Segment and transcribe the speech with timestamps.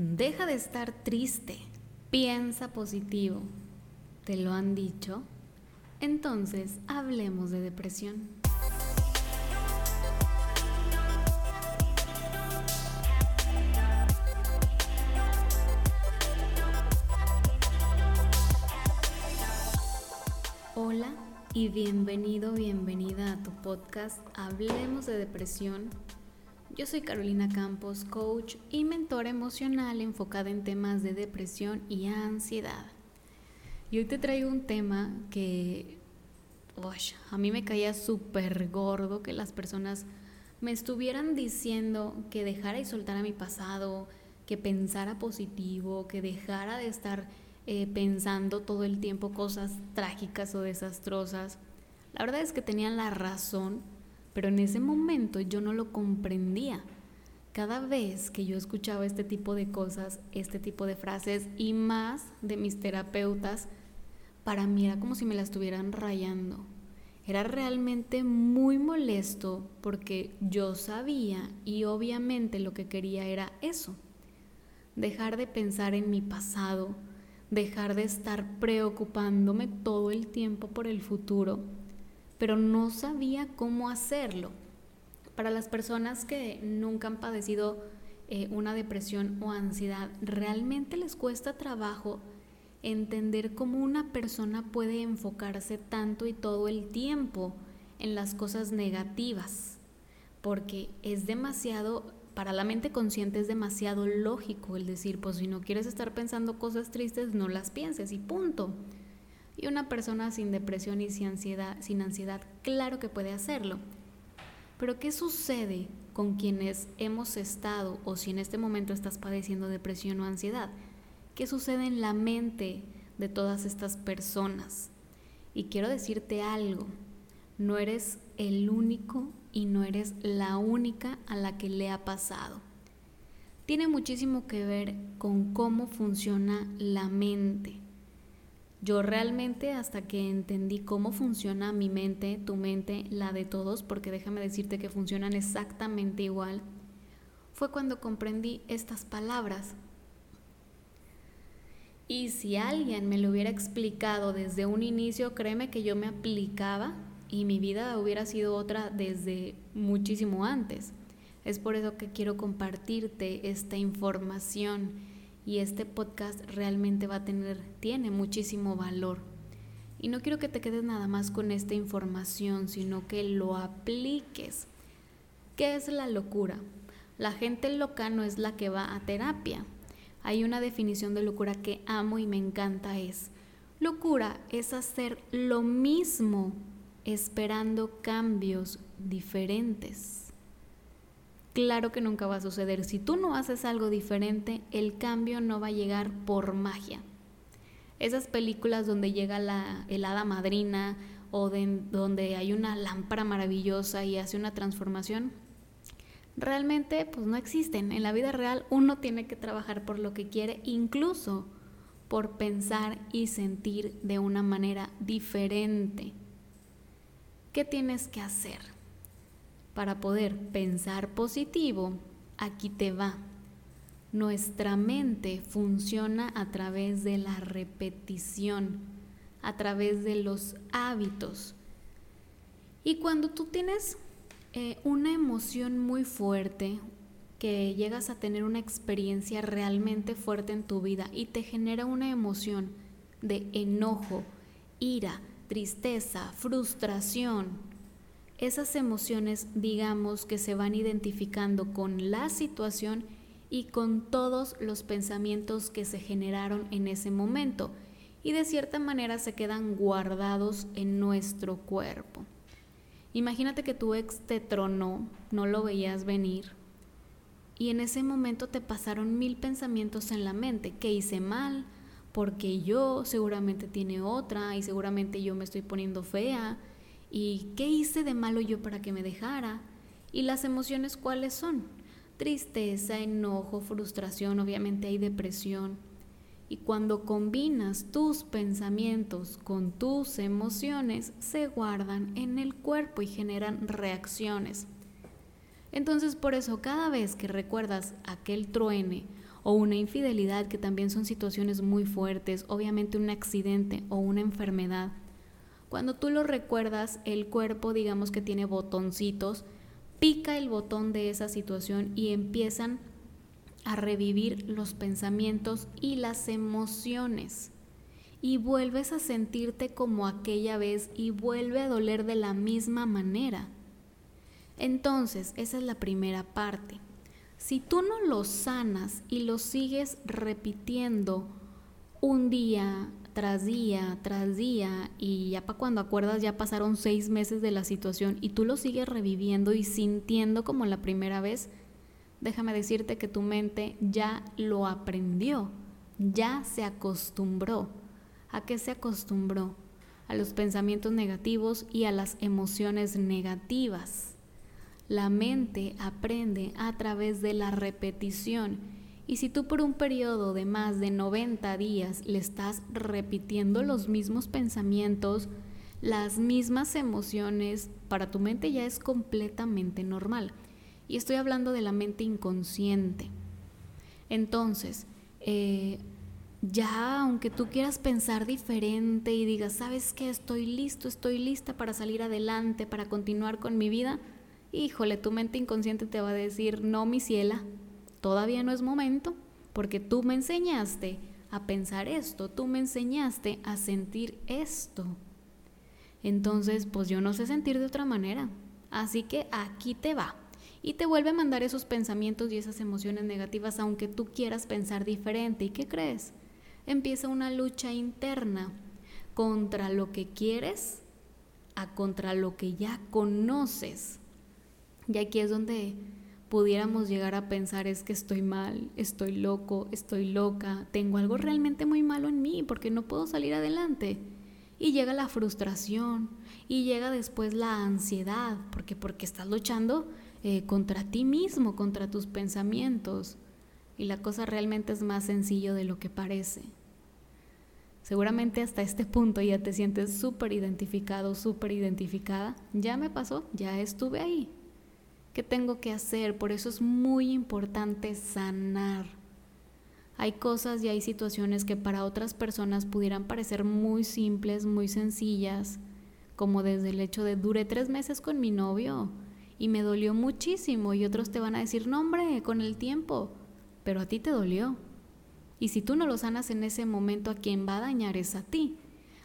[0.00, 1.58] Deja de estar triste,
[2.08, 3.42] piensa positivo.
[4.22, 5.24] ¿Te lo han dicho?
[5.98, 8.28] Entonces, hablemos de depresión.
[20.76, 21.12] Hola
[21.54, 25.90] y bienvenido, bienvenida a tu podcast Hablemos de Depresión
[26.78, 32.86] yo soy Carolina Campos, coach y mentora emocional enfocada en temas de depresión y ansiedad.
[33.90, 35.98] Y hoy te traigo un tema que
[37.32, 40.06] a mí me caía súper gordo que las personas
[40.60, 44.06] me estuvieran diciendo que dejara y soltara mi pasado,
[44.46, 47.28] que pensara positivo, que dejara de estar
[47.66, 51.58] eh, pensando todo el tiempo cosas trágicas o desastrosas.
[52.12, 53.82] La verdad es que tenían la razón
[54.32, 56.82] pero en ese momento yo no lo comprendía.
[57.52, 62.26] Cada vez que yo escuchaba este tipo de cosas, este tipo de frases y más
[62.40, 63.68] de mis terapeutas,
[64.44, 66.64] para mí era como si me la estuvieran rayando.
[67.26, 73.96] Era realmente muy molesto porque yo sabía y obviamente lo que quería era eso.
[74.96, 76.94] Dejar de pensar en mi pasado,
[77.50, 81.60] dejar de estar preocupándome todo el tiempo por el futuro
[82.38, 84.50] pero no sabía cómo hacerlo.
[85.34, 87.84] Para las personas que nunca han padecido
[88.28, 92.20] eh, una depresión o ansiedad, realmente les cuesta trabajo
[92.82, 97.54] entender cómo una persona puede enfocarse tanto y todo el tiempo
[97.98, 99.78] en las cosas negativas,
[100.40, 105.60] porque es demasiado, para la mente consciente es demasiado lógico el decir, pues si no
[105.60, 108.70] quieres estar pensando cosas tristes, no las pienses y punto.
[109.60, 113.78] Y una persona sin depresión y sin ansiedad, sin ansiedad, claro que puede hacerlo.
[114.78, 120.20] Pero ¿qué sucede con quienes hemos estado o si en este momento estás padeciendo depresión
[120.20, 120.70] o ansiedad?
[121.34, 122.84] ¿Qué sucede en la mente
[123.18, 124.90] de todas estas personas?
[125.54, 126.86] Y quiero decirte algo,
[127.58, 132.60] no eres el único y no eres la única a la que le ha pasado.
[133.66, 137.80] Tiene muchísimo que ver con cómo funciona la mente.
[138.80, 144.10] Yo realmente hasta que entendí cómo funciona mi mente, tu mente, la de todos, porque
[144.10, 146.62] déjame decirte que funcionan exactamente igual,
[147.54, 149.74] fue cuando comprendí estas palabras.
[152.06, 156.94] Y si alguien me lo hubiera explicado desde un inicio, créeme que yo me aplicaba
[157.28, 160.92] y mi vida hubiera sido otra desde muchísimo antes.
[161.44, 164.92] Es por eso que quiero compartirte esta información
[165.48, 169.20] y este podcast realmente va a tener, tiene muchísimo valor.
[169.98, 174.66] Y no quiero que te quedes nada más con esta información, sino que lo apliques.
[175.56, 176.58] ¿Qué es la locura?
[177.16, 179.64] La gente loca no es la que va a terapia.
[180.22, 183.30] Hay una definición de locura que amo y me encanta es,
[183.80, 186.52] locura es hacer lo mismo
[187.06, 190.27] esperando cambios diferentes
[191.58, 192.84] claro que nunca va a suceder.
[192.84, 197.00] Si tú no haces algo diferente, el cambio no va a llegar por magia.
[197.98, 200.96] Esas películas donde llega la helada madrina
[201.32, 205.32] o donde hay una lámpara maravillosa y hace una transformación,
[206.36, 207.90] realmente pues no existen.
[207.90, 211.48] En la vida real uno tiene que trabajar por lo que quiere, incluso
[212.06, 216.12] por pensar y sentir de una manera diferente.
[217.52, 218.77] ¿Qué tienes que hacer?
[219.78, 221.92] Para poder pensar positivo,
[222.36, 223.16] aquí te va.
[224.10, 228.80] Nuestra mente funciona a través de la repetición,
[229.40, 231.54] a través de los hábitos.
[232.82, 233.98] Y cuando tú tienes
[234.52, 236.80] eh, una emoción muy fuerte,
[237.38, 242.10] que llegas a tener una experiencia realmente fuerte en tu vida y te genera una
[242.10, 242.72] emoción
[243.22, 244.24] de enojo,
[244.80, 247.67] ira, tristeza, frustración,
[248.38, 253.04] esas emociones digamos que se van identificando con la situación
[253.50, 257.70] y con todos los pensamientos que se generaron en ese momento.
[258.22, 262.24] Y de cierta manera se quedan guardados en nuestro cuerpo.
[263.12, 266.58] Imagínate que tu ex te tronó, no lo veías venir
[267.58, 271.64] y en ese momento te pasaron mil pensamientos en la mente, que hice mal,
[272.12, 276.56] porque yo seguramente tiene otra y seguramente yo me estoy poniendo fea
[277.10, 279.62] ¿Y qué hice de malo yo para que me dejara?
[280.12, 281.64] ¿Y las emociones cuáles son?
[282.16, 285.78] Tristeza, enojo, frustración, obviamente hay depresión.
[286.48, 293.68] Y cuando combinas tus pensamientos con tus emociones, se guardan en el cuerpo y generan
[293.68, 294.66] reacciones.
[295.72, 299.04] Entonces por eso cada vez que recuerdas aquel truene
[299.42, 304.92] o una infidelidad, que también son situaciones muy fuertes, obviamente un accidente o una enfermedad.
[305.68, 309.44] Cuando tú lo recuerdas, el cuerpo, digamos que tiene botoncitos,
[309.98, 312.80] pica el botón de esa situación y empiezan
[313.64, 317.50] a revivir los pensamientos y las emociones.
[318.20, 323.48] Y vuelves a sentirte como aquella vez y vuelve a doler de la misma manera.
[324.56, 326.80] Entonces, esa es la primera parte.
[327.36, 331.28] Si tú no lo sanas y lo sigues repitiendo
[332.00, 337.42] un día tras día tras día y ya para cuando acuerdas ya pasaron seis meses
[337.42, 341.50] de la situación y tú lo sigues reviviendo y sintiendo como la primera vez,
[342.20, 345.50] déjame decirte que tu mente ya lo aprendió,
[345.98, 347.70] ya se acostumbró.
[348.30, 349.56] ¿A qué se acostumbró?
[350.06, 354.14] A los pensamientos negativos y a las emociones negativas.
[354.86, 358.77] La mente aprende a través de la repetición
[359.08, 363.88] y si tú por un periodo de más de 90 días le estás repitiendo los
[363.88, 365.30] mismos pensamientos,
[365.80, 370.32] las mismas emociones, para tu mente ya es completamente normal.
[370.88, 373.10] Y estoy hablando de la mente inconsciente.
[374.10, 374.86] Entonces,
[375.20, 375.78] eh,
[376.42, 380.10] ya aunque tú quieras pensar diferente y digas, ¿sabes qué?
[380.10, 384.00] Estoy listo, estoy lista para salir adelante, para continuar con mi vida,
[384.52, 387.42] híjole, tu mente inconsciente te va a decir, no, mi ciela,
[388.00, 389.14] todavía no es momento,
[389.52, 390.98] porque tú me enseñaste
[391.30, 394.86] a pensar esto, tú me enseñaste a sentir esto.
[396.02, 398.30] Entonces, pues yo no sé sentir de otra manera.
[398.70, 400.14] Así que aquí te va.
[400.62, 404.84] Y te vuelve a mandar esos pensamientos y esas emociones negativas aunque tú quieras pensar
[404.84, 405.44] diferente.
[405.44, 406.12] ¿Y qué crees?
[406.66, 408.52] Empieza una lucha interna
[409.14, 410.82] contra lo que quieres
[411.54, 413.98] a contra lo que ya conoces.
[414.86, 415.74] Y aquí es donde
[416.28, 421.66] pudiéramos llegar a pensar es que estoy mal, estoy loco, estoy loca, tengo algo realmente
[421.66, 423.98] muy malo en mí porque no puedo salir adelante.
[424.58, 426.10] Y llega la frustración
[426.48, 429.88] y llega después la ansiedad, porque porque estás luchando
[430.24, 433.16] eh, contra ti mismo, contra tus pensamientos.
[433.76, 436.42] Y la cosa realmente es más sencillo de lo que parece.
[437.82, 442.36] Seguramente hasta este punto ya te sientes súper identificado, súper identificada.
[442.52, 444.28] Ya me pasó, ya estuve ahí.
[445.18, 446.16] ¿Qué tengo que hacer?
[446.16, 448.86] Por eso es muy importante sanar.
[449.96, 455.58] Hay cosas y hay situaciones que para otras personas pudieran parecer muy simples, muy sencillas,
[456.14, 458.92] como desde el hecho de duré tres meses con mi novio
[459.40, 463.10] y me dolió muchísimo y otros te van a decir, no hombre, con el tiempo,
[463.64, 464.54] pero a ti te dolió.
[465.40, 468.14] Y si tú no lo sanas en ese momento, a quien va a dañar es
[468.14, 468.54] a ti.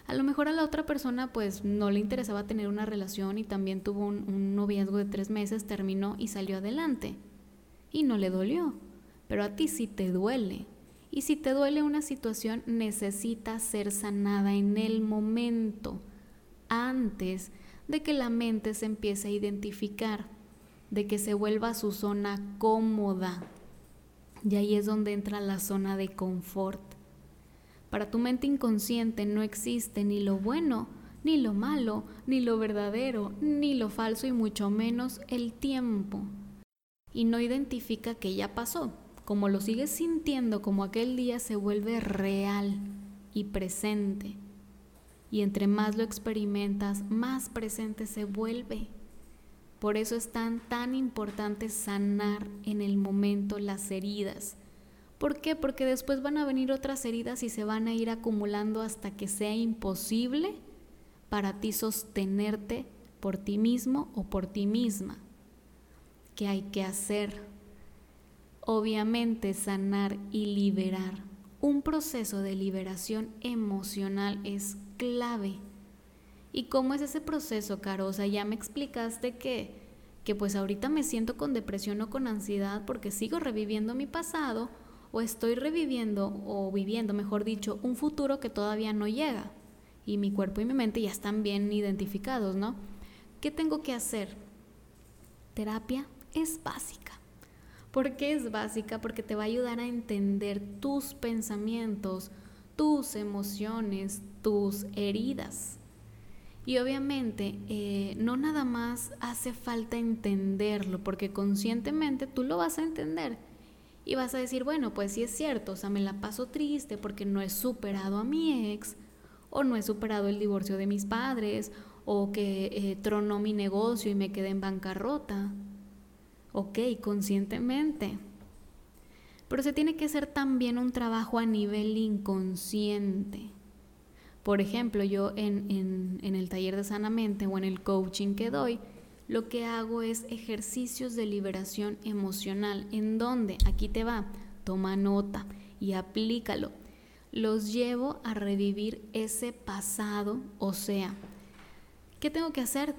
[0.05, 3.43] A lo mejor a la otra persona pues no le interesaba tener una relación y
[3.43, 7.15] también tuvo un, noviazgo de tres meses, terminó y salió adelante.
[7.91, 8.73] Y no le dolió,
[9.27, 10.65] pero a ti sí te duele.
[11.09, 16.01] Y si te duele una situación, necesita ser sanada en el momento,
[16.69, 17.51] antes
[17.87, 20.25] de que la mente se empiece a identificar,
[20.89, 23.43] de que se vuelva a su zona cómoda.
[24.47, 26.81] Y ahí es donde entra la zona de confort.
[27.93, 30.87] Para tu mente inconsciente no existe ni lo bueno,
[31.23, 36.23] ni lo malo, ni lo verdadero, ni lo falso y mucho menos el tiempo.
[37.13, 38.93] Y no identifica que ya pasó.
[39.25, 42.79] Como lo sigues sintiendo como aquel día se vuelve real
[43.31, 44.37] y presente.
[45.29, 48.87] Y entre más lo experimentas, más presente se vuelve.
[49.77, 54.57] Por eso es tan, tan importante sanar en el momento las heridas
[55.23, 55.55] ¿Por qué?
[55.55, 59.29] Porque después van a venir otras heridas y se van a ir acumulando hasta que
[59.29, 60.55] sea imposible
[61.29, 62.85] para ti sostenerte
[63.21, 65.17] por ti mismo o por ti misma.
[66.35, 67.41] ¿Qué hay que hacer?
[68.59, 71.23] Obviamente sanar y liberar.
[71.61, 75.53] Un proceso de liberación emocional es clave.
[76.51, 78.07] ¿Y cómo es ese proceso, Caro?
[78.07, 79.73] O sea, ya me explicaste que,
[80.25, 84.82] que pues ahorita me siento con depresión o con ansiedad porque sigo reviviendo mi pasado
[85.13, 89.51] o estoy reviviendo o viviendo, mejor dicho, un futuro que todavía no llega
[90.07, 92.75] y mi cuerpo y mi mente ya están bien identificados, ¿no?
[93.39, 94.35] ¿Qué tengo que hacer?
[95.53, 97.19] Terapia es básica.
[97.91, 99.01] ¿Por qué es básica?
[99.01, 102.31] Porque te va a ayudar a entender tus pensamientos,
[102.75, 105.77] tus emociones, tus heridas.
[106.65, 112.83] Y obviamente eh, no nada más hace falta entenderlo, porque conscientemente tú lo vas a
[112.83, 113.37] entender
[114.05, 116.97] y vas a decir, bueno, pues sí es cierto, o sea, me la paso triste
[116.97, 118.95] porque no he superado a mi ex,
[119.49, 121.71] o no he superado el divorcio de mis padres,
[122.05, 125.53] o que eh, tronó mi negocio y me quedé en bancarrota.
[126.51, 128.17] Ok, conscientemente.
[129.47, 133.51] pero se tiene que hacer también un trabajo a nivel inconsciente.
[134.43, 138.79] Por ejemplo, yo en, en, el taller de sanamente o en el coaching que doy,
[139.27, 144.25] lo que hago es ejercicios de liberación emocional, en donde, aquí te va,
[144.63, 145.45] toma nota
[145.79, 146.71] y aplícalo.
[147.31, 151.15] Los llevo a revivir ese pasado, o sea,
[152.19, 152.95] ¿qué tengo que hacer?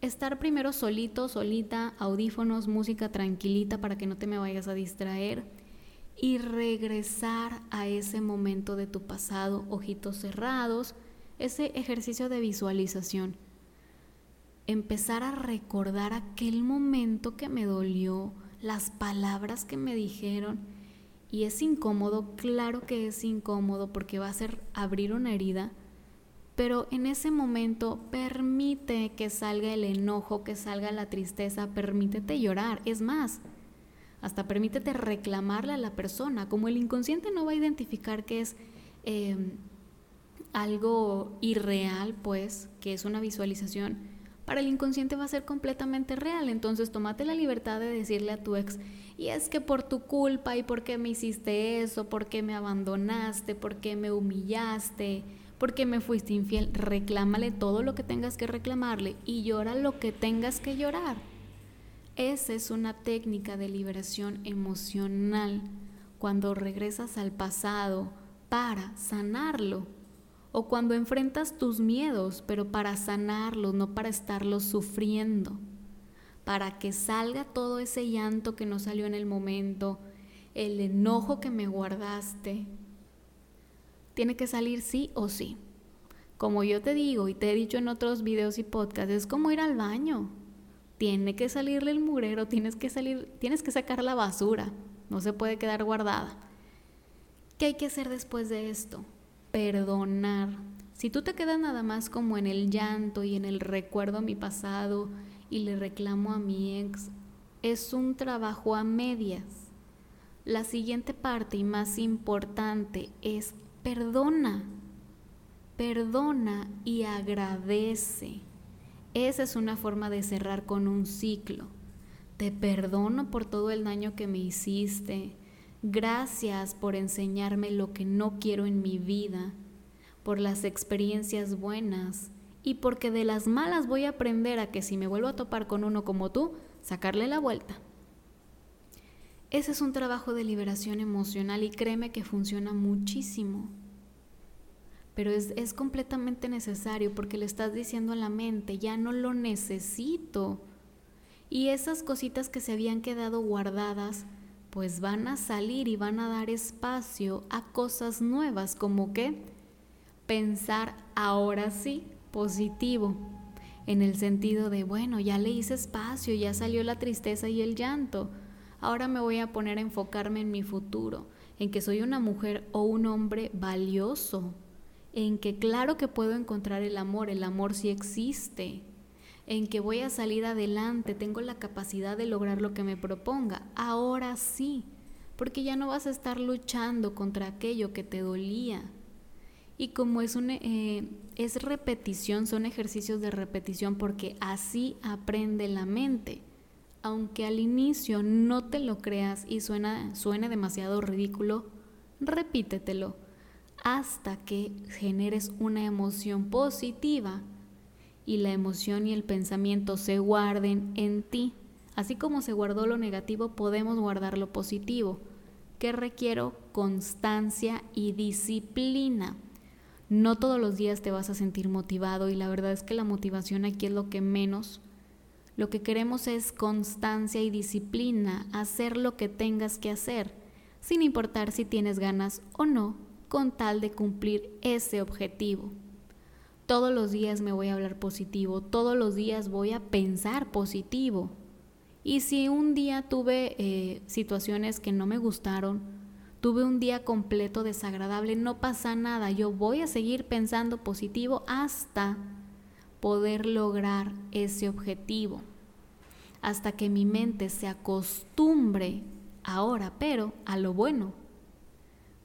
[0.00, 5.44] Estar primero solito, solita, audífonos, música tranquilita para que no te me vayas a distraer
[6.16, 10.94] y regresar a ese momento de tu pasado, ojitos cerrados,
[11.38, 13.36] ese ejercicio de visualización.
[14.70, 20.60] Empezar a recordar aquel momento que me dolió, las palabras que me dijeron.
[21.28, 25.72] Y es incómodo, claro que es incómodo porque va a ser abrir una herida,
[26.54, 32.80] pero en ese momento permite que salga el enojo, que salga la tristeza, permítete llorar.
[32.84, 33.40] Es más,
[34.22, 36.48] hasta permítete reclamarle a la persona.
[36.48, 38.54] Como el inconsciente no va a identificar que es
[39.02, 39.50] em,
[40.52, 46.48] algo irreal, pues, que es una visualización, para el inconsciente va a ser completamente real.
[46.48, 48.78] Entonces, tómate la libertad de decirle a tu ex,
[49.16, 52.54] y es que por tu culpa, y por qué me hiciste eso, por qué me
[52.54, 55.24] abandonaste, por qué me humillaste,
[55.58, 59.98] por qué me fuiste infiel, reclámale todo lo que tengas que reclamarle y llora lo
[59.98, 61.16] que tengas que llorar.
[62.16, 65.60] Esa es una técnica de liberación emocional
[66.18, 68.10] cuando regresas al pasado
[68.48, 69.86] para sanarlo
[70.52, 75.58] o cuando enfrentas tus miedos, pero para sanarlos, no para estarlos sufriendo,
[76.44, 79.98] para que salga todo ese llanto que no salió en el momento,
[80.54, 82.66] el enojo que me guardaste.
[84.14, 85.56] Tiene que salir sí o sí.
[86.36, 89.50] Como yo te digo y te he dicho en otros videos y podcasts, es como
[89.50, 90.30] ir al baño
[91.00, 94.70] tiene que salirle el murero, tienes que salir, tienes que sacar la basura,
[95.08, 96.36] no se puede quedar guardada.
[97.56, 99.02] ¿Qué hay que hacer después de esto?
[99.50, 100.50] Perdonar.
[100.92, 104.20] Si tú te quedas nada más como en el llanto y en el recuerdo a
[104.22, 105.08] mi pasado
[105.48, 107.10] y le reclamo a mi ex,
[107.62, 109.42] es un trabajo a medias.
[110.44, 114.62] La siguiente parte y más importante es perdona.
[115.76, 118.42] Perdona y agradece.
[119.14, 121.66] Esa es una forma de cerrar con un ciclo.
[122.36, 125.39] Te perdono por todo el daño que me hiciste.
[125.82, 129.54] Gracias por enseñarme lo que no quiero en mi vida,
[130.22, 132.30] por las experiencias buenas
[132.62, 135.66] y porque de las malas voy a aprender a que si me vuelvo a topar
[135.66, 137.78] con uno como tú, sacarle la vuelta.
[139.50, 143.70] Ese es un trabajo de liberación emocional y créeme que funciona muchísimo
[145.20, 150.62] pero es, completamente necesario porque le estás diciendo a la mente, ya no lo necesito.
[151.50, 154.24] Y esas cositas que se habían quedado guardadas,
[154.70, 159.42] pues van a salir y van a dar espacio a cosas nuevas, como que
[160.26, 163.16] pensar ahora sí positivo,
[163.86, 167.74] en el sentido de, bueno, ya le hice espacio, ya salió la tristeza y el
[167.74, 168.30] llanto,
[168.80, 171.26] ahora me voy a poner a enfocarme en mi futuro,
[171.58, 174.54] en que soy una mujer o un hombre valioso,
[175.12, 178.82] en que claro que puedo encontrar el amor, el amor sí existe,
[179.50, 183.66] en que voy a salir adelante, tengo la capacidad de lograr lo que me proponga,
[183.74, 184.84] ahora sí,
[185.34, 188.84] porque ya no vas a estar luchando contra aquello que te dolía.
[189.76, 195.84] Y como es, un, eh, es repetición, son ejercicios de repetición porque así aprende la
[195.84, 196.42] mente.
[197.02, 201.70] Aunque al inicio no te lo creas y suena, suene demasiado ridículo,
[202.20, 203.16] repítetelo
[203.82, 207.42] hasta que generes una emoción positiva
[208.30, 211.52] y la emoción y el pensamiento se guarden en ti.
[211.96, 215.18] Así como se guardó lo negativo, podemos guardar lo positivo.
[215.80, 216.54] que requiero?
[216.70, 219.36] Constancia y disciplina.
[220.08, 223.02] No todos los días te vas a sentir motivado y la verdad es que la
[223.02, 224.80] motivación aquí es lo que menos.
[225.56, 230.32] Lo que queremos es constancia y disciplina, hacer lo que tengas que hacer,
[230.80, 232.96] sin importar si tienes ganas o no
[233.26, 235.72] con tal de cumplir ese objetivo.
[236.70, 241.28] Todos los días me voy a hablar positivo, todos los días voy a pensar positivo.
[242.04, 245.80] Y si un día tuve eh, situaciones que no me gustaron,
[246.40, 252.16] tuve un día completo desagradable, no pasa nada, yo voy a seguir pensando positivo hasta
[253.00, 255.42] poder lograr ese objetivo,
[256.40, 259.02] hasta que mi mente se acostumbre
[259.42, 261.14] ahora, pero a lo bueno,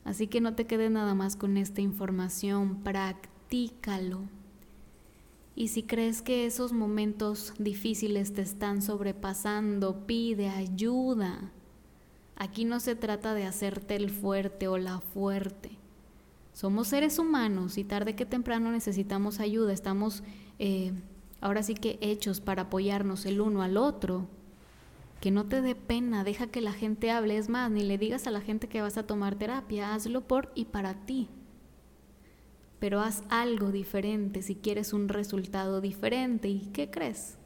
[0.04, 2.82] Así que no te quedes nada más con esta información,
[5.56, 11.52] Y si crees que esos momentos difíciles te están sobrepasando, pide ayuda.
[12.36, 15.72] Aquí no se trata de hacerte el fuerte o la fuerte.
[16.52, 19.72] Somos seres humanos y tarde que temprano necesitamos ayuda.
[19.72, 20.24] Estamos
[20.60, 20.92] eh,
[21.40, 24.28] ahora sí que hechos para apoyarnos el uno al otro.
[25.22, 27.38] Que no te dé pena, deja que la gente hable.
[27.38, 30.52] Es más, ni le digas a la gente que vas a tomar terapia, hazlo por
[30.56, 31.30] y para ti.
[32.79, 36.50] Pero haz algo diferente si quieres un resultado diferente.
[36.50, 37.38] ¿Y qué crees?